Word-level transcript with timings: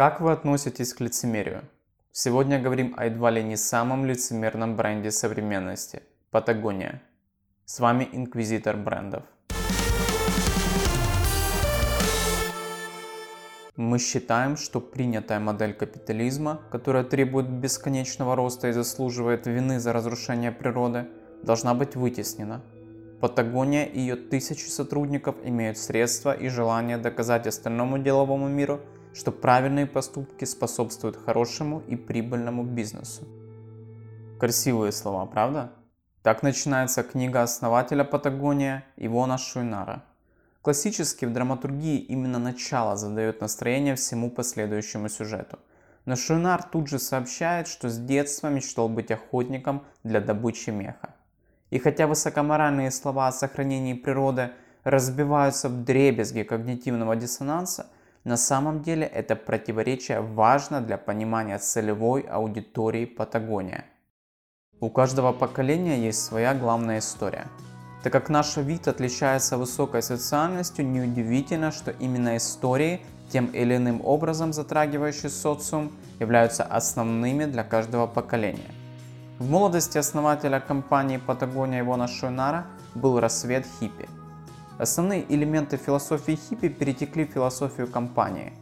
Как 0.00 0.22
вы 0.22 0.32
относитесь 0.32 0.94
к 0.94 1.00
лицемерию? 1.00 1.60
Сегодня 2.10 2.58
говорим 2.58 2.94
о 2.96 3.04
едва 3.04 3.28
ли 3.30 3.42
не 3.42 3.56
самом 3.56 4.06
лицемерном 4.06 4.74
бренде 4.74 5.10
современности– 5.10 6.00
Патагония. 6.30 7.02
С 7.66 7.80
вами 7.80 8.08
инквизитор 8.10 8.78
брендов. 8.78 9.24
Мы 13.76 13.98
считаем, 13.98 14.56
что 14.56 14.80
принятая 14.80 15.38
модель 15.38 15.74
капитализма, 15.74 16.62
которая 16.70 17.04
требует 17.04 17.50
бесконечного 17.50 18.36
роста 18.36 18.68
и 18.68 18.72
заслуживает 18.72 19.46
вины 19.46 19.80
за 19.80 19.92
разрушение 19.92 20.50
природы, 20.50 21.08
должна 21.42 21.74
быть 21.74 21.94
вытеснена. 21.94 22.62
Патагония 23.20 23.84
и 23.84 24.00
ее 24.00 24.16
тысячи 24.16 24.66
сотрудников 24.70 25.36
имеют 25.44 25.76
средства 25.76 26.32
и 26.32 26.48
желание 26.48 26.96
доказать 26.96 27.46
остальному 27.46 27.98
деловому 27.98 28.48
миру– 28.48 28.80
что 29.12 29.32
правильные 29.32 29.86
поступки 29.86 30.44
способствуют 30.44 31.16
хорошему 31.16 31.82
и 31.88 31.96
прибыльному 31.96 32.62
бизнесу. 32.62 33.26
Красивые 34.38 34.92
слова, 34.92 35.26
правда? 35.26 35.72
Так 36.22 36.42
начинается 36.42 37.02
книга 37.02 37.42
основателя 37.42 38.04
Патагония 38.04 38.84
Ивона 38.96 39.38
Шуйнара. 39.38 40.04
Классически 40.62 41.24
в 41.24 41.32
драматургии 41.32 41.98
именно 41.98 42.38
начало 42.38 42.96
задает 42.96 43.40
настроение 43.40 43.94
всему 43.96 44.30
последующему 44.30 45.08
сюжету. 45.08 45.58
Но 46.04 46.16
Шуйнар 46.16 46.62
тут 46.62 46.88
же 46.88 46.98
сообщает, 46.98 47.68
что 47.68 47.88
с 47.88 47.98
детства 47.98 48.48
мечтал 48.48 48.88
быть 48.88 49.10
охотником 49.10 49.82
для 50.04 50.20
добычи 50.20 50.70
меха. 50.70 51.14
И 51.70 51.78
хотя 51.78 52.06
высокоморальные 52.06 52.90
слова 52.90 53.28
о 53.28 53.32
сохранении 53.32 53.94
природы 53.94 54.50
разбиваются 54.84 55.68
в 55.68 55.84
дребезги 55.84 56.42
когнитивного 56.42 57.16
диссонанса– 57.16 57.86
на 58.24 58.36
самом 58.36 58.82
деле 58.82 59.06
это 59.06 59.34
противоречие 59.34 60.20
важно 60.20 60.80
для 60.80 60.98
понимания 60.98 61.58
целевой 61.58 62.20
аудитории 62.22 63.06
Патагония. 63.06 63.84
У 64.80 64.90
каждого 64.90 65.32
поколения 65.32 65.98
есть 65.98 66.22
своя 66.22 66.54
главная 66.54 66.98
история. 66.98 67.46
Так 68.02 68.12
как 68.12 68.28
наш 68.30 68.56
вид 68.56 68.88
отличается 68.88 69.56
высокой 69.58 70.02
социальностью, 70.02 70.86
неудивительно, 70.86 71.70
что 71.70 71.90
именно 71.90 72.36
истории, 72.36 73.00
тем 73.30 73.46
или 73.46 73.76
иным 73.76 74.00
образом 74.04 74.52
затрагивающие 74.52 75.30
социум, 75.30 75.92
являются 76.18 76.64
основными 76.64 77.44
для 77.44 77.62
каждого 77.62 78.06
поколения. 78.06 78.70
В 79.38 79.50
молодости 79.50 79.98
основателя 79.98 80.60
компании 80.60 81.16
Патагония 81.18 81.80
Ивона 81.80 82.08
Шойнара 82.08 82.66
был 82.94 83.20
рассвет 83.20 83.66
хиппи– 83.78 84.08
Основные 84.80 85.26
элементы 85.28 85.76
философии 85.76 86.36
хиппи 86.48 86.70
перетекли 86.70 87.26
в 87.26 87.32
философию 87.32 87.86
компании. 87.86 88.54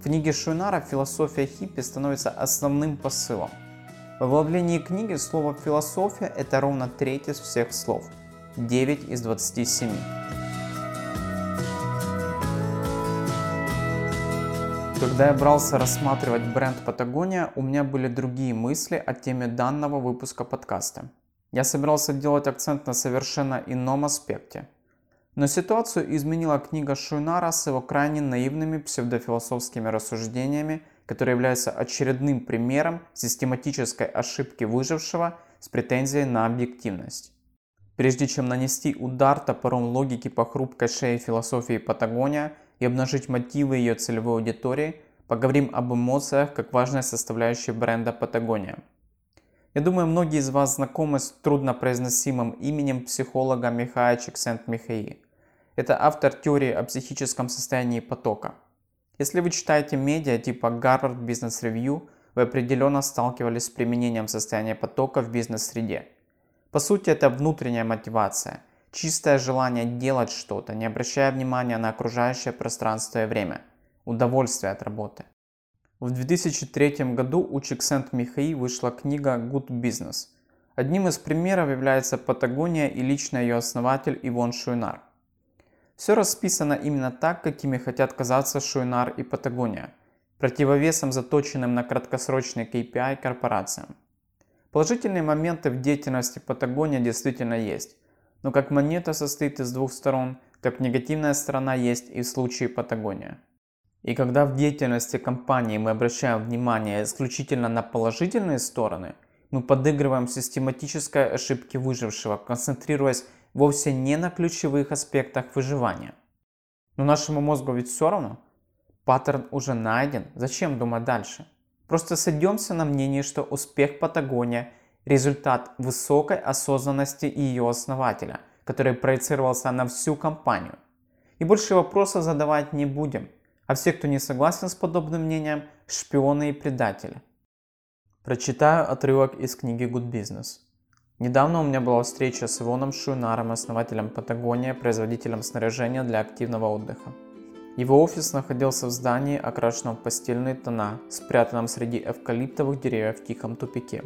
В 0.00 0.04
книге 0.04 0.32
Шуйнара 0.32 0.80
философия 0.80 1.44
хиппи 1.44 1.82
становится 1.82 2.30
основным 2.30 2.96
посылом. 2.96 3.50
В 4.18 4.24
оглавлении 4.24 4.78
книги 4.78 5.16
слово 5.16 5.52
«философия»– 5.52 6.32
это 6.36 6.62
ровно 6.62 6.88
треть 6.88 7.28
из 7.28 7.40
всех 7.40 7.74
слов– 7.74 8.08
9 8.56 9.10
из 9.10 9.20
27. 9.20 9.90
Когда 14.98 15.26
я 15.26 15.34
брался 15.34 15.76
рассматривать 15.76 16.54
бренд 16.54 16.78
Патагония, 16.86 17.52
у 17.54 17.60
меня 17.60 17.84
были 17.84 18.08
другие 18.08 18.54
мысли 18.54 18.96
о 18.96 19.12
теме 19.12 19.46
данного 19.46 20.00
выпуска 20.00 20.44
подкаста. 20.44 21.10
Я 21.52 21.64
собирался 21.64 22.14
делать 22.14 22.46
акцент 22.46 22.86
на 22.86 22.94
совершенно 22.94 23.62
ином 23.66 24.06
аспекте– 24.06 24.70
но 25.36 25.46
ситуацию 25.46 26.16
изменила 26.16 26.58
книга 26.58 26.94
Шуйнара 26.94 27.50
с 27.50 27.66
его 27.66 27.82
крайне 27.82 28.22
наивными 28.22 28.78
псевдофилософскими 28.78 29.88
рассуждениями, 29.88 30.82
которые 31.04 31.34
являются 31.34 31.70
очередным 31.70 32.40
примером 32.40 33.00
систематической 33.12 34.06
ошибки 34.06 34.64
выжившего 34.64 35.38
с 35.60 35.68
претензией 35.68 36.24
на 36.24 36.46
объективность. 36.46 37.32
Прежде 37.96 38.26
чем 38.26 38.48
нанести 38.48 38.94
удар 38.94 39.38
топором 39.38 39.84
логики 39.84 40.28
по 40.28 40.46
хрупкой 40.46 40.88
шее 40.88 41.18
философии 41.18 41.78
Патагония 41.78 42.54
и 42.78 42.86
обнажить 42.86 43.28
мотивы 43.28 43.76
ее 43.76 43.94
целевой 43.94 44.40
аудитории, 44.40 45.00
поговорим 45.28 45.70
об 45.72 45.92
эмоциях 45.92 46.54
как 46.54 46.72
важной 46.72 47.02
составляющей 47.02 47.72
бренда 47.72 48.12
Патагония. 48.12 48.78
Я 49.74 49.82
думаю, 49.82 50.06
многие 50.06 50.38
из 50.38 50.48
вас 50.48 50.76
знакомы 50.76 51.18
с 51.18 51.30
труднопроизносимым 51.42 52.52
именем 52.52 53.04
психолога 53.04 53.68
Михая 53.68 54.16
Чиксент-Михаи. 54.16 55.20
Это 55.76 56.02
автор 56.02 56.32
теории 56.32 56.72
о 56.72 56.82
психическом 56.84 57.50
состоянии 57.50 58.00
потока. 58.00 58.54
Если 59.18 59.40
вы 59.40 59.50
читаете 59.50 59.96
медиа 59.96 60.38
типа 60.38 60.68
Harvard 60.68 61.18
Business 61.26 61.62
Review, 61.62 62.08
вы 62.34 62.42
определенно 62.42 63.02
сталкивались 63.02 63.66
с 63.66 63.70
применением 63.70 64.26
состояния 64.26 64.74
потока 64.74 65.20
в 65.20 65.30
бизнес-среде. 65.30 66.08
По 66.70 66.78
сути, 66.78 67.10
это 67.10 67.28
внутренняя 67.28 67.84
мотивация, 67.84 68.62
чистое 68.90 69.38
желание 69.38 69.84
делать 69.84 70.30
что-то, 70.30 70.74
не 70.74 70.86
обращая 70.86 71.30
внимания 71.30 71.76
на 71.76 71.90
окружающее 71.90 72.54
пространство 72.54 73.24
и 73.24 73.26
время, 73.26 73.60
удовольствие 74.06 74.72
от 74.72 74.82
работы. 74.82 75.24
В 76.00 76.10
2003 76.10 77.14
году 77.14 77.46
у 77.50 77.60
Чиксент 77.60 78.14
Михаи 78.14 78.54
вышла 78.54 78.90
книга 78.90 79.36
Good 79.36 79.68
Business. 79.68 80.28
Одним 80.74 81.06
из 81.08 81.18
примеров 81.18 81.68
является 81.68 82.16
Патагония 82.16 82.88
и 82.88 83.02
лично 83.02 83.36
ее 83.36 83.56
основатель 83.56 84.18
Ивон 84.22 84.52
Шуйнар. 84.52 85.05
Все 85.96 86.14
расписано 86.14 86.74
именно 86.74 87.10
так, 87.10 87.42
какими 87.42 87.78
хотят 87.78 88.12
казаться 88.12 88.60
Шуйнар 88.60 89.14
и 89.16 89.22
Патагония, 89.22 89.94
противовесом 90.38 91.10
заточенным 91.10 91.74
на 91.74 91.82
краткосрочный 91.82 92.68
KPI 92.70 93.16
корпорациям. 93.16 93.96
Положительные 94.72 95.22
моменты 95.22 95.70
в 95.70 95.80
деятельности 95.80 96.38
Патагония 96.38 97.00
действительно 97.00 97.54
есть, 97.54 97.96
но 98.42 98.52
как 98.52 98.70
монета 98.70 99.14
состоит 99.14 99.58
из 99.58 99.72
двух 99.72 99.90
сторон, 99.90 100.36
так 100.60 100.80
негативная 100.80 101.32
сторона 101.32 101.74
есть 101.74 102.10
и 102.10 102.20
в 102.20 102.26
случае 102.26 102.68
Патагония. 102.68 103.38
И 104.02 104.14
когда 104.14 104.44
в 104.44 104.54
деятельности 104.54 105.16
компании 105.16 105.78
мы 105.78 105.90
обращаем 105.90 106.44
внимание 106.44 107.04
исключительно 107.04 107.68
на 107.68 107.82
положительные 107.82 108.58
стороны, 108.58 109.14
мы 109.50 109.62
подыгрываем 109.62 110.28
систематической 110.28 111.30
ошибке 111.30 111.78
выжившего, 111.78 112.36
концентрируясь 112.36 113.24
вовсе 113.56 113.90
не 113.92 114.18
на 114.18 114.30
ключевых 114.30 114.92
аспектах 114.92 115.46
выживания. 115.54 116.14
Но 116.96 117.04
нашему 117.04 117.40
мозгу 117.40 117.72
ведь 117.72 117.88
все 117.88 118.10
равно. 118.10 118.38
Паттерн 119.04 119.46
уже 119.50 119.72
найден, 119.72 120.26
зачем 120.34 120.78
думать 120.78 121.04
дальше? 121.04 121.46
Просто 121.86 122.16
сойдемся 122.16 122.74
на 122.74 122.84
мнении, 122.84 123.22
что 123.22 123.42
успех 123.42 123.98
Патагония– 123.98 124.72
результат 125.06 125.70
высокой 125.78 126.36
осознанности 126.36 127.24
ее 127.24 127.66
основателя, 127.66 128.40
который 128.64 128.92
проецировался 128.92 129.70
на 129.72 129.86
всю 129.86 130.16
компанию. 130.16 130.78
И 131.38 131.44
больше 131.44 131.74
вопросов 131.74 132.24
задавать 132.24 132.74
не 132.74 132.84
будем, 132.84 133.28
а 133.66 133.74
все, 133.74 133.92
кто 133.92 134.06
не 134.06 134.18
согласен 134.18 134.68
с 134.68 134.74
подобным 134.74 135.22
мнением– 135.22 135.62
шпионы 135.86 136.50
и 136.50 136.52
предатели. 136.52 137.22
Прочитаю 138.22 138.90
отрывок 138.90 139.34
из 139.40 139.56
книги 139.56 139.84
Good 139.84 140.10
Business. 140.10 140.65
Недавно 141.18 141.60
у 141.60 141.64
меня 141.64 141.80
была 141.80 142.02
встреча 142.02 142.46
с 142.46 142.60
Ивоном 142.60 142.92
Шуйнаром, 142.92 143.50
основателем 143.50 144.10
Патагония, 144.10 144.74
производителем 144.74 145.42
снаряжения 145.42 146.02
для 146.02 146.20
активного 146.20 146.66
отдыха. 146.66 147.10
Его 147.78 148.02
офис 148.02 148.34
находился 148.34 148.86
в 148.86 148.90
здании, 148.90 149.38
окрашенном 149.38 149.96
в 149.96 150.00
постельные 150.00 150.54
тона, 150.54 151.00
спрятанном 151.08 151.68
среди 151.68 151.98
эвкалиптовых 152.04 152.80
деревьев 152.82 153.18
в 153.18 153.24
тихом 153.24 153.56
тупике. 153.56 154.04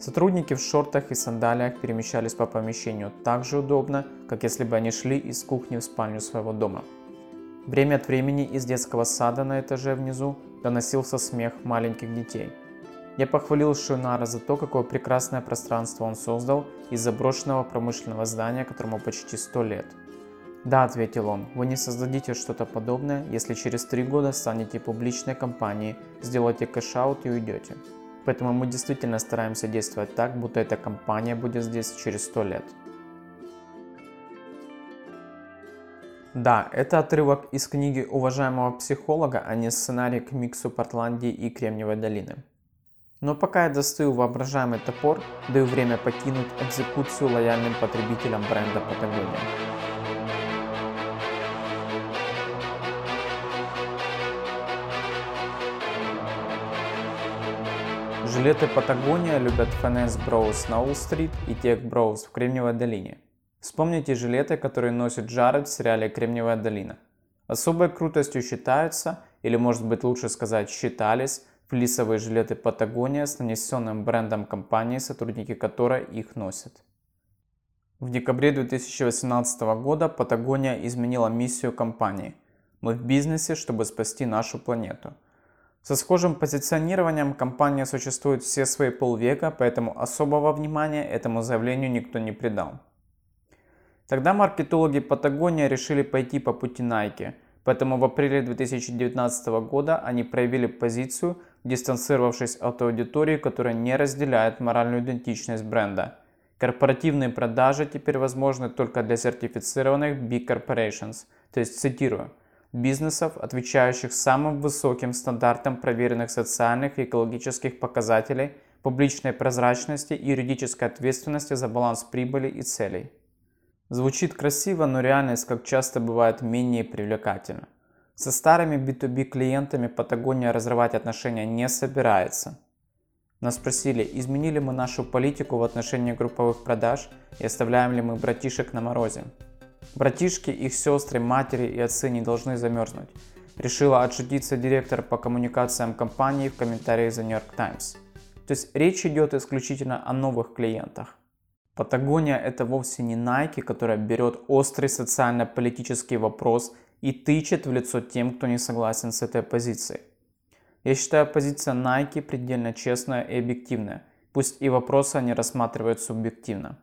Сотрудники 0.00 0.54
в 0.54 0.60
шортах 0.60 1.12
и 1.12 1.14
сандалиях 1.14 1.80
перемещались 1.80 2.34
по 2.34 2.46
помещению 2.46 3.12
так 3.22 3.44
же 3.44 3.58
удобно, 3.58 4.04
как 4.28 4.42
если 4.42 4.64
бы 4.64 4.74
они 4.74 4.90
шли 4.90 5.16
из 5.16 5.44
кухни 5.44 5.76
в 5.76 5.84
спальню 5.84 6.20
своего 6.20 6.52
дома. 6.52 6.82
Время 7.68 7.96
от 7.96 8.08
времени 8.08 8.44
из 8.44 8.64
детского 8.64 9.04
сада 9.04 9.44
на 9.44 9.60
этаже 9.60 9.94
внизу 9.94 10.36
доносился 10.64 11.18
смех 11.18 11.52
маленьких 11.62 12.12
детей– 12.12 12.50
я 13.16 13.26
похвалил 13.26 13.74
Шунара 13.74 14.26
за 14.26 14.40
то, 14.40 14.56
какое 14.56 14.82
прекрасное 14.82 15.40
пространство 15.40 16.04
он 16.04 16.16
создал 16.16 16.66
из 16.90 17.00
заброшенного 17.00 17.62
промышленного 17.62 18.24
здания, 18.24 18.64
которому 18.64 18.98
почти 18.98 19.36
100 19.36 19.62
лет. 19.62 19.86
«Да»,— 20.64 20.84
ответил 20.84 21.28
он,— 21.28 21.46
«вы 21.54 21.66
не 21.66 21.76
создадите 21.76 22.34
что-то 22.34 22.64
подобное, 22.64 23.24
если 23.30 23.54
через 23.54 23.84
три 23.84 24.02
года 24.02 24.32
станете 24.32 24.80
публичной 24.80 25.34
компанией, 25.34 25.96
сделаете 26.22 26.66
cash-out 26.66 27.26
и 27.26 27.30
уйдете. 27.30 27.76
Поэтому 28.24 28.52
мы 28.52 28.66
действительно 28.66 29.18
стараемся 29.18 29.68
действовать 29.68 30.14
так, 30.14 30.36
будто 30.36 30.60
эта 30.60 30.76
компания 30.76 31.34
будет 31.34 31.62
здесь 31.64 31.94
через 31.96 32.24
100 32.24 32.42
лет». 32.44 32.64
Да, 36.32 36.68
это 36.72 36.98
отрывок 36.98 37.46
из 37.52 37.68
книги 37.68 38.04
уважаемого 38.10 38.72
психолога, 38.72 39.38
а 39.46 39.54
не 39.54 39.70
сценарий 39.70 40.18
к 40.18 40.32
миксу 40.32 40.68
Портландии 40.68 41.30
и 41.30 41.48
Кремниевой 41.48 41.94
долины. 41.94 42.42
Но 43.24 43.34
пока 43.34 43.64
я 43.64 43.70
достаю 43.70 44.12
воображаемый 44.12 44.78
топор, 44.80 45.18
даю 45.48 45.64
время 45.64 45.96
покинуть 45.96 46.46
экзекуцию 46.60 47.32
лояльным 47.32 47.72
потребителям 47.80 48.42
бренда 48.50 48.80
Patagonia. 48.80 49.38
Жилеты 58.26 58.66
Патагония 58.66 59.38
любят 59.38 59.68
Finance 59.82 60.20
Bros 60.26 60.68
на 60.68 60.82
Уолл-стрит 60.82 61.30
и 61.48 61.52
Tech 61.52 61.80
Bros 61.80 62.26
в 62.26 62.30
Кремниевой 62.30 62.74
долине. 62.74 63.16
Вспомните 63.58 64.14
жилеты, 64.14 64.58
которые 64.58 64.92
носит 64.92 65.24
Джаред 65.24 65.66
в 65.66 65.72
сериале 65.72 66.10
«Кремниевая 66.10 66.56
долина». 66.56 66.98
Особой 67.46 67.88
крутостью 67.88 68.42
считаются, 68.42 69.20
или 69.40 69.56
может 69.56 69.86
быть 69.86 70.04
лучше 70.04 70.28
сказать 70.28 70.68
считались, 70.68 71.46
флисовые 71.68 72.18
жилеты 72.18 72.54
Патагония 72.54 73.26
с 73.26 73.38
нанесенным 73.38 74.04
брендом 74.04 74.44
компании, 74.44 74.98
сотрудники 74.98 75.54
которой 75.54 76.04
их 76.04 76.36
носят. 76.36 76.84
В 78.00 78.10
декабре 78.10 78.52
2018 78.52 79.60
года 79.82 80.08
Патагония 80.08 80.86
изменила 80.86 81.28
миссию 81.28 81.72
компании. 81.72 82.34
Мы 82.80 82.94
в 82.94 83.02
бизнесе, 83.02 83.54
чтобы 83.54 83.84
спасти 83.84 84.26
нашу 84.26 84.58
планету. 84.58 85.14
Со 85.82 85.96
схожим 85.96 86.34
позиционированием 86.34 87.34
компания 87.34 87.86
существует 87.86 88.42
все 88.42 88.66
свои 88.66 88.90
полвека, 88.90 89.50
поэтому 89.50 89.98
особого 89.98 90.52
внимания 90.52 91.04
этому 91.06 91.42
заявлению 91.42 91.90
никто 91.90 92.18
не 92.18 92.32
придал. 92.32 92.80
Тогда 94.06 94.34
маркетологи 94.34 95.00
Патагония 95.00 95.68
решили 95.68 96.02
пойти 96.02 96.38
по 96.38 96.52
пути 96.52 96.82
Nike, 96.82 97.34
поэтому 97.64 97.98
в 97.98 98.04
апреле 98.04 98.42
2019 98.42 99.46
года 99.70 99.98
они 99.98 100.24
проявили 100.24 100.66
позицию, 100.66 101.36
дистанцировавшись 101.64 102.56
от 102.56 102.82
аудитории, 102.82 103.36
которая 103.36 103.74
не 103.74 103.96
разделяет 103.96 104.60
моральную 104.60 105.02
идентичность 105.02 105.64
бренда– 105.64 106.18
Корпоративные 106.58 107.30
продажи 107.30 107.84
теперь 107.84 108.16
возможны 108.16 108.70
только 108.70 109.02
для 109.02 109.16
сертифицированных 109.16 110.18
Big 110.18 110.46
Corporations, 110.46 111.26
то 111.52 111.60
есть, 111.60 111.78
цитирую, 111.80 112.32
бизнесов, 112.72 113.36
отвечающих 113.36 114.12
самым 114.12 114.60
высоким 114.60 115.12
стандартам 115.12 115.76
проверенных 115.76 116.30
социальных 116.30 116.98
и 116.98 117.04
экологических 117.04 117.80
показателей, 117.80 118.52
публичной 118.82 119.32
прозрачности 119.32 120.14
и 120.14 120.30
юридической 120.30 120.84
ответственности 120.88 121.54
за 121.54 121.68
баланс 121.68 122.04
прибыли 122.04 122.48
и 122.48 122.62
целей. 122.62 123.10
Звучит 123.90 124.32
красиво, 124.34 124.86
но 124.86 125.00
реальность, 125.00 125.46
как 125.46 125.64
часто 125.64 126.00
бывает, 126.00 126.40
менее 126.40 126.84
привлекательна. 126.84 127.68
Со 128.14 128.32
старыми 128.32 128.76
B2B 128.76 129.24
клиентами 129.24 129.88
Патагония 129.88 130.52
разрывать 130.52 130.94
отношения 130.94 131.46
не 131.46 131.68
собирается– 131.68 132.58
нас 133.44 133.56
спросили, 133.56 134.08
изменили 134.14 134.58
мы 134.58 134.72
нашу 134.72 135.04
политику 135.04 135.58
в 135.58 135.62
отношении 135.64 136.12
групповых 136.12 136.64
продаж 136.64 137.10
и 137.38 137.44
оставляем 137.44 137.92
ли 137.92 138.00
мы 138.00 138.16
братишек 138.16 138.72
на 138.72 138.80
морозе. 138.80 139.24
Братишки, 139.94 140.50
их 140.50 140.72
сестры, 140.72 141.20
матери 141.20 141.66
и 141.66 141.78
отцы 141.78 142.08
не 142.08 142.22
должны 142.22 142.56
замерзнуть. 142.56 143.10
Решила 143.58 144.02
отшутиться 144.02 144.56
директор 144.56 145.02
по 145.02 145.18
коммуникациям 145.18 145.92
компании 145.92 146.48
в 146.48 146.56
комментарии 146.56 147.08
The 147.08 147.22
New 147.22 147.36
York 147.36 147.54
Times. 147.54 147.98
То 148.46 148.52
есть 148.52 148.74
речь 148.74 149.04
идет 149.04 149.34
исключительно 149.34 150.02
о 150.08 150.14
новых 150.14 150.54
клиентах. 150.54 151.14
Патагония 151.74 152.38
это 152.38 152.64
вовсе 152.64 153.02
не 153.02 153.14
Nike, 153.14 153.60
которая 153.60 153.98
берет 153.98 154.40
острый 154.48 154.88
социально-политический 154.88 156.16
вопрос 156.16 156.72
и 157.04 157.12
тычет 157.12 157.66
в 157.66 157.72
лицо 157.72 158.00
тем, 158.00 158.32
кто 158.32 158.46
не 158.46 158.56
согласен 158.56 159.12
с 159.12 159.20
этой 159.20 159.42
позицией. 159.42 160.00
Я 160.84 160.94
считаю 160.94 161.26
позиция 161.26 161.74
Nike 161.74 162.22
предельно 162.22 162.72
честная 162.72 163.20
и 163.20 163.38
объективная, 163.38 164.04
пусть 164.32 164.62
и 164.62 164.70
вопросы 164.70 165.16
они 165.16 165.34
рассматривают 165.34 166.00
субъективно. 166.00 166.78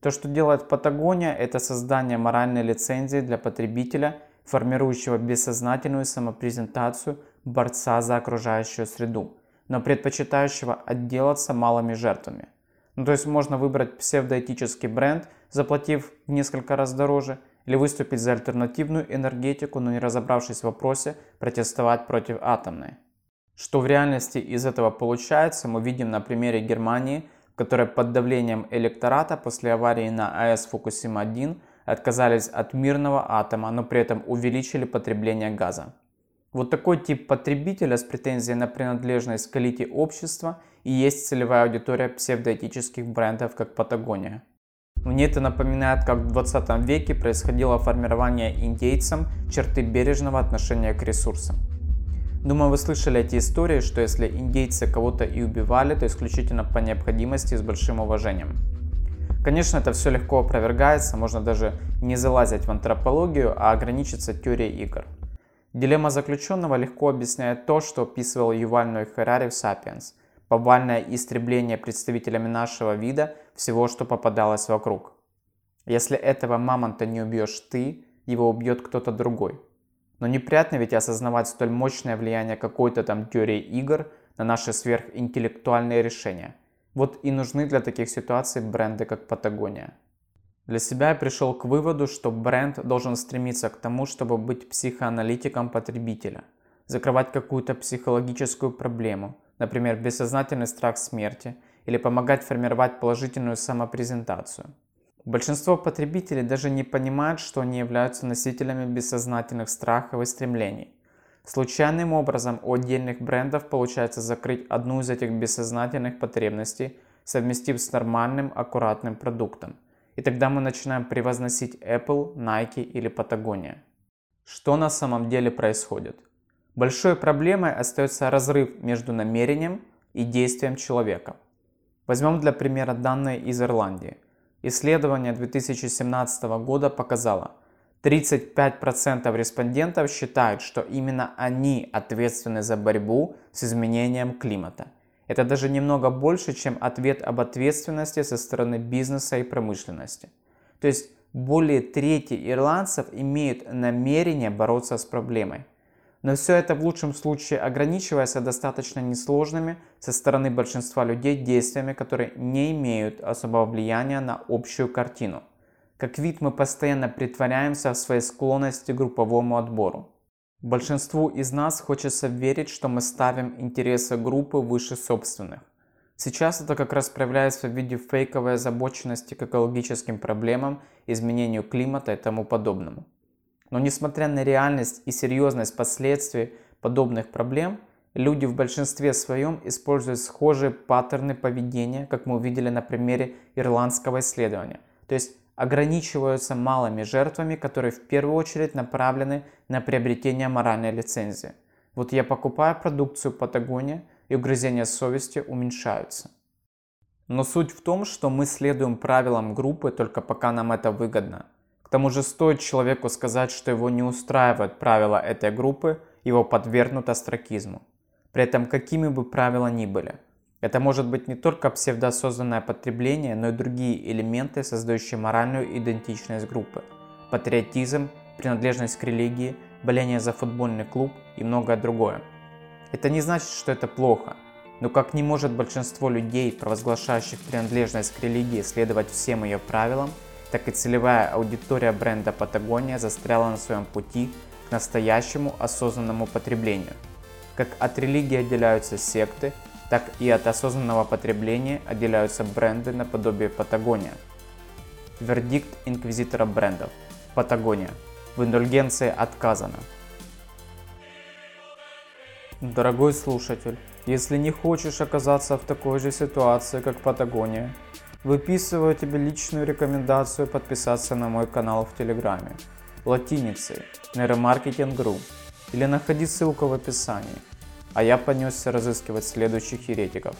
То, 0.00 0.12
что 0.12 0.28
делает 0.28 0.68
Патагония, 0.68 1.34
это 1.34 1.58
создание 1.58 2.16
моральной 2.16 2.62
лицензии 2.62 3.20
для 3.22 3.38
потребителя, 3.38 4.22
формирующего 4.44 5.18
бессознательную 5.18 6.04
самопрезентацию 6.04 7.18
борца 7.44 8.00
за 8.02 8.18
окружающую 8.18 8.86
среду, 8.86 9.36
но 9.66 9.80
предпочитающего 9.80 10.74
отделаться 10.74 11.54
малыми 11.54 11.94
жертвами. 11.94 12.46
Ну, 12.94 13.04
то 13.04 13.10
есть 13.10 13.26
можно 13.26 13.58
выбрать 13.58 13.98
псевдоэтический 13.98 14.88
бренд, 14.88 15.28
заплатив 15.50 16.12
в 16.28 16.30
несколько 16.30 16.76
раз 16.76 16.92
дороже, 16.92 17.40
или 17.66 17.76
выступить 17.76 18.20
за 18.20 18.32
альтернативную 18.32 19.12
энергетику, 19.14 19.80
но 19.80 19.90
не 19.92 19.98
разобравшись 19.98 20.60
в 20.60 20.64
вопросе, 20.64 21.16
протестовать 21.38 22.06
против 22.06 22.38
атомной. 22.40 22.96
Что 23.56 23.80
в 23.80 23.86
реальности 23.86 24.38
из 24.38 24.64
этого 24.64 24.90
получается, 24.90 25.68
мы 25.68 25.82
видим 25.82 26.10
на 26.10 26.20
примере 26.20 26.60
Германии, 26.60 27.28
в 27.52 27.56
которой 27.56 27.86
под 27.86 28.12
давлением 28.12 28.66
электората 28.70 29.36
после 29.36 29.72
аварии 29.72 30.08
на 30.08 30.30
АЭС 30.32 30.68
Фукусима-1 30.72 31.60
отказались 31.84 32.48
от 32.48 32.72
мирного 32.72 33.38
атома, 33.38 33.70
но 33.70 33.84
при 33.84 34.00
этом 34.00 34.22
увеличили 34.26 34.84
потребление 34.84 35.50
газа. 35.50 35.94
Вот 36.52 36.70
такой 36.70 36.96
тип 36.98 37.26
потребителя 37.26 37.96
с 37.96 38.02
претензией 38.02 38.56
на 38.56 38.66
принадлежность 38.66 39.50
к 39.50 39.56
элите 39.56 39.86
общества 39.86 40.60
и 40.82 40.90
есть 40.90 41.28
целевая 41.28 41.64
аудитория 41.64 42.08
псевдоэтических 42.08 43.06
брендов, 43.06 43.54
как 43.54 43.74
Патагония. 43.74 44.42
Мне 45.04 45.24
это 45.24 45.40
напоминает, 45.40 46.04
как 46.04 46.18
в 46.18 46.26
20 46.26 46.86
веке 46.86 47.14
происходило 47.14 47.78
формирование 47.78 48.54
индейцам 48.64 49.28
черты 49.50 49.80
бережного 49.80 50.38
отношения 50.38 50.92
к 50.92 51.02
ресурсам. 51.02 51.56
Думаю, 52.44 52.70
вы 52.70 52.76
слышали 52.76 53.20
эти 53.20 53.38
истории, 53.38 53.80
что 53.80 54.02
если 54.02 54.28
индейцы 54.28 54.86
кого-то 54.86 55.24
и 55.24 55.42
убивали, 55.42 55.94
то 55.94 56.06
исключительно 56.06 56.64
по 56.64 56.78
необходимости 56.78 57.54
с 57.54 57.62
большим 57.62 58.00
уважением. 58.00 58.56
Конечно, 59.42 59.78
это 59.78 59.92
все 59.92 60.10
легко 60.10 60.40
опровергается, 60.40 61.16
можно 61.16 61.40
даже 61.40 61.72
не 62.02 62.16
залазить 62.16 62.66
в 62.66 62.70
антропологию, 62.70 63.54
а 63.56 63.72
ограничиться 63.72 64.34
теорией 64.34 64.82
игр. 64.82 65.06
Дилемма 65.72 66.10
заключенного 66.10 66.74
легко 66.74 67.08
объясняет 67.08 67.64
то, 67.64 67.80
что 67.80 68.02
описывал 68.02 68.52
Юваль 68.52 69.06
Харари 69.16 69.48
в 69.48 69.54
«Сапиенс»– 69.54 70.14
повальное 70.50 71.00
истребление 71.08 71.78
представителями 71.78 72.48
нашего 72.48 72.94
вида 72.94 73.34
всего, 73.54 73.88
что 73.88 74.04
попадалось 74.04 74.68
вокруг. 74.68 75.14
Если 75.86 76.18
этого 76.18 76.58
мамонта 76.58 77.06
не 77.06 77.22
убьешь 77.22 77.58
ты, 77.70 78.04
его 78.26 78.50
убьет 78.50 78.82
кто-то 78.82 79.12
другой– 79.12 79.58
но 80.20 80.26
неприятно 80.26 80.76
ведь 80.76 80.92
осознавать 80.92 81.48
столь 81.48 81.70
мощное 81.70 82.16
влияние 82.16 82.56
какой-то 82.56 83.02
там 83.02 83.26
теории 83.26 83.58
игр 83.58 84.06
на 84.36 84.44
наши 84.44 84.72
сверхинтеллектуальные 84.72 86.02
решения. 86.02 86.54
Вот 86.94 87.18
и 87.22 87.30
нужны 87.30 87.66
для 87.66 87.80
таких 87.80 88.08
ситуаций 88.10 88.62
бренды, 88.62 89.06
как 89.06 89.26
Патагония. 89.26 89.94
Для 90.66 90.78
себя 90.78 91.08
я 91.08 91.14
пришел 91.14 91.54
к 91.54 91.64
выводу, 91.64 92.06
что 92.06 92.30
бренд 92.30 92.86
должен 92.86 93.16
стремиться 93.16 93.70
к 93.70 93.76
тому, 93.76 94.06
чтобы 94.06 94.36
быть 94.36 94.68
психоаналитиком 94.68 95.70
потребителя, 95.70 96.44
закрывать 96.86 97.32
какую-то 97.32 97.74
психологическую 97.74 98.72
проблему, 98.72 99.38
например, 99.60 99.96
бессознательный 99.96 100.66
страх 100.66 100.98
смерти, 100.98 101.54
или 101.86 101.96
помогать 101.96 102.42
формировать 102.42 102.98
положительную 102.98 103.56
самопрезентацию– 103.56 104.74
Большинство 105.24 105.76
потребителей 105.76 106.42
даже 106.42 106.70
не 106.70 106.82
понимают, 106.82 107.40
что 107.40 107.60
они 107.60 107.78
являются 107.78 108.26
носителями 108.26 108.86
бессознательных 108.86 109.68
страхов 109.68 110.22
и 110.22 110.24
стремлений. 110.24 110.94
Случайным 111.44 112.14
образом 112.14 112.58
у 112.62 112.74
отдельных 112.74 113.20
брендов 113.20 113.68
получается 113.68 114.22
закрыть 114.22 114.66
одну 114.68 115.00
из 115.00 115.10
этих 115.10 115.30
бессознательных 115.30 116.18
потребностей, 116.18 116.98
совместив 117.24 117.80
с 117.80 117.92
нормальным, 117.92 118.50
аккуратным 118.54 119.14
продуктом. 119.14 119.76
И 120.16 120.22
тогда 120.22 120.48
мы 120.48 120.60
начинаем 120.62 121.04
превозносить 121.04 121.76
Apple, 121.82 122.34
Nike 122.34 122.82
или 122.82 123.10
Patagonia. 123.10 123.76
Что 124.44 124.76
на 124.76 124.88
самом 124.88 125.28
деле 125.28 125.50
происходит? 125.50 126.16
Большой 126.80 127.14
проблемой 127.14 127.72
остается 127.74 128.30
разрыв 128.30 128.82
между 128.82 129.12
намерением 129.12 129.82
и 130.14 130.24
действием 130.24 130.76
человека. 130.76 131.36
Возьмем 132.06 132.40
для 132.40 132.52
примера 132.52 132.94
данные 132.94 133.38
из 133.38 133.60
Ирландии– 133.60 134.16
Исследование 134.62 135.32
2017 135.32 136.42
года 136.64 136.90
показало, 136.90 137.52
35% 138.02 139.36
респондентов 139.36 140.10
считают, 140.10 140.60
что 140.60 140.82
именно 140.82 141.32
они 141.38 141.88
ответственны 141.92 142.62
за 142.62 142.76
борьбу 142.76 143.36
с 143.52 143.64
изменением 143.64 144.38
климата. 144.38 144.88
Это 145.28 145.44
даже 145.44 145.70
немного 145.70 146.10
больше, 146.10 146.52
чем 146.52 146.76
ответ 146.80 147.22
об 147.22 147.40
ответственности 147.40 148.22
со 148.22 148.36
стороны 148.36 148.76
бизнеса 148.76 149.38
и 149.38 149.42
промышленности. 149.42 150.28
То 150.80 150.88
есть 150.88 151.10
более 151.32 151.80
трети 151.80 152.34
ирландцев 152.50 153.06
имеют 153.12 153.72
намерение 153.72 154.50
бороться 154.50 154.98
с 154.98 155.04
проблемой. 155.06 155.64
Но 156.22 156.36
все 156.36 156.54
это 156.54 156.74
в 156.74 156.84
лучшем 156.84 157.14
случае 157.14 157.60
ограничивается 157.60 158.40
достаточно 158.40 159.00
несложными 159.00 159.78
со 160.00 160.12
стороны 160.12 160.50
большинства 160.50 161.04
людей 161.04 161.36
действиями, 161.36 161.94
которые 161.94 162.32
не 162.36 162.72
имеют 162.72 163.20
особого 163.20 163.64
влияния 163.64 164.20
на 164.20 164.42
общую 164.48 164.92
картину. 164.92 165.42
Как 165.96 166.18
вид 166.18 166.40
мы 166.40 166.50
постоянно 166.50 167.08
притворяемся 167.08 167.92
в 167.92 167.96
своей 167.96 168.20
склонности 168.20 168.92
к 168.92 168.96
групповому 168.96 169.56
отбору. 169.56 170.10
Большинству 170.62 171.28
из 171.28 171.52
нас 171.52 171.80
хочется 171.80 172.26
верить, 172.26 172.68
что 172.68 172.88
мы 172.88 173.00
ставим 173.00 173.54
интересы 173.58 174.18
группы 174.18 174.58
выше 174.58 174.96
собственных. 174.96 175.60
Сейчас 176.16 176.60
это 176.60 176.76
как 176.76 176.92
раз 176.92 177.08
проявляется 177.08 177.66
в 177.66 177.72
виде 177.72 177.96
фейковой 177.96 178.54
озабоченности 178.54 179.32
к 179.32 179.42
экологическим 179.42 180.18
проблемам, 180.18 180.82
изменению 181.06 181.62
климата 181.62 182.12
и 182.12 182.16
тому 182.16 182.44
подобному. 182.44 183.06
Но 183.70 183.78
несмотря 183.78 184.28
на 184.28 184.44
реальность 184.44 185.02
и 185.06 185.12
серьезность 185.12 185.76
последствий 185.76 186.52
подобных 186.80 187.30
проблем, 187.30 187.78
Люди 188.14 188.44
в 188.44 188.56
большинстве 188.56 189.14
своем 189.14 189.60
используют 189.62 190.18
схожие 190.18 190.72
паттерны 190.72 191.36
поведения, 191.36 192.06
как 192.06 192.26
мы 192.26 192.36
увидели 192.36 192.68
на 192.68 192.82
примере 192.82 193.36
ирландского 193.54 194.18
исследования. 194.18 194.80
То 195.06 195.14
есть 195.14 195.36
ограничиваются 195.54 196.56
малыми 196.56 197.04
жертвами, 197.04 197.54
которые 197.54 197.92
в 197.92 198.08
первую 198.08 198.34
очередь 198.34 198.74
направлены 198.74 199.44
на 199.68 199.80
приобретение 199.80 200.48
моральной 200.48 200.90
лицензии. 200.90 201.52
Вот 201.94 202.12
я 202.12 202.24
покупаю 202.24 202.80
продукцию 202.80 203.32
Патагония, 203.32 204.02
и 204.28 204.36
угрызения 204.36 204.84
совести 204.84 205.40
уменьшаются. 205.40 206.30
Но 207.26 207.42
суть 207.42 207.72
в 207.72 207.82
том, 207.82 208.04
что 208.04 208.30
мы 208.30 208.46
следуем 208.46 208.96
правилам 208.96 209.54
группы 209.54 209.90
только 209.90 210.20
пока 210.20 210.52
нам 210.52 210.70
это 210.70 210.92
выгодно. 210.92 211.46
Тому 211.90 212.08
же 212.10 212.22
стоит 212.22 212.60
человеку 212.60 213.08
сказать, 213.08 213.50
что 213.50 213.72
его 213.72 213.90
не 213.90 214.02
устраивают 214.02 214.78
правила 214.78 215.16
этой 215.16 215.50
группы, 215.50 216.00
его 216.22 216.44
подвергнут 216.44 217.08
астракизму. 217.08 217.82
При 218.32 218.44
этом 218.44 218.66
какими 218.66 219.08
бы 219.08 219.24
правила 219.24 219.66
ни 219.66 219.86
были. 219.86 220.14
Это 220.60 220.78
может 220.78 221.06
быть 221.06 221.26
не 221.26 221.34
только 221.34 221.68
псевдоосознанное 221.68 222.60
потребление, 222.60 223.34
но 223.34 223.48
и 223.48 223.52
другие 223.52 224.12
элементы, 224.12 224.62
создающие 224.62 225.18
моральную 225.18 225.76
идентичность 225.78 226.46
группы. 226.46 226.84
Патриотизм, 227.30 228.08
принадлежность 228.36 228.96
к 228.98 229.04
религии, 229.04 229.56
боление 229.82 230.20
за 230.20 230.32
футбольный 230.32 230.84
клуб 230.84 231.10
и 231.36 231.44
многое 231.44 231.76
другое. 231.76 232.20
Это 232.92 233.10
не 233.10 233.20
значит, 233.20 233.48
что 233.48 233.72
это 233.72 233.88
плохо, 233.88 234.36
но 234.80 234.90
как 234.90 235.14
не 235.14 235.22
может 235.22 235.50
большинство 235.50 236.08
людей, 236.08 236.52
провозглашающих 236.52 237.40
принадлежность 237.40 238.14
к 238.14 238.22
религии, 238.22 238.62
следовать 238.62 239.10
всем 239.10 239.44
ее 239.44 239.58
правилам, 239.58 240.10
так 240.50 240.68
и 240.68 240.70
целевая 240.70 241.28
аудитория 241.28 241.92
бренда 241.92 242.32
Патагония 242.32 242.98
застряла 242.98 243.50
на 243.50 243.56
своем 243.56 243.84
пути 243.84 244.32
к 244.68 244.72
настоящему 244.72 245.54
осознанному 245.58 246.26
потреблению– 246.26 246.94
как 247.60 247.68
от 247.78 247.98
религии 247.98 248.38
отделяются 248.38 248.96
секты, 248.96 249.52
так 249.90 250.10
и 250.18 250.30
от 250.30 250.46
осознанного 250.46 251.04
потребления 251.04 251.82
отделяются 251.86 252.42
бренды 252.42 252.90
наподобие 252.90 253.50
Патагония. 253.50 254.14
Вердикт 255.20 255.68
инквизитора 255.84 256.46
брендов. 256.46 256.88
Патагония. 257.34 257.90
В 258.34 258.44
индульгенции 258.44 259.12
отказано. 259.14 259.78
Дорогой 262.62 263.12
слушатель, 263.12 263.76
если 264.06 264.38
не 264.38 264.50
хочешь 264.50 265.02
оказаться 265.02 265.58
в 265.58 265.60
такой 265.60 265.98
же 265.98 266.12
ситуации, 266.12 266.80
как 266.80 266.96
Патагония, 267.00 267.74
выписываю 268.24 268.94
тебе 268.94 269.18
личную 269.18 269.66
рекомендацию 269.66 270.46
подписаться 270.46 271.14
на 271.14 271.28
мой 271.28 271.46
канал 271.46 271.84
в 271.86 271.96
Телеграме. 271.96 272.56
Латиницей, 273.04 273.82
нейромаркетинг.ру 274.14 275.18
или 275.72 275.86
находи 275.86 276.26
ссылку 276.26 276.66
в 276.66 276.72
описании 276.72 277.40
а 277.94 278.02
я 278.02 278.18
понесся 278.18 278.72
разыскивать 278.72 279.24
следующих 279.24 279.88
еретиков. 279.88 280.36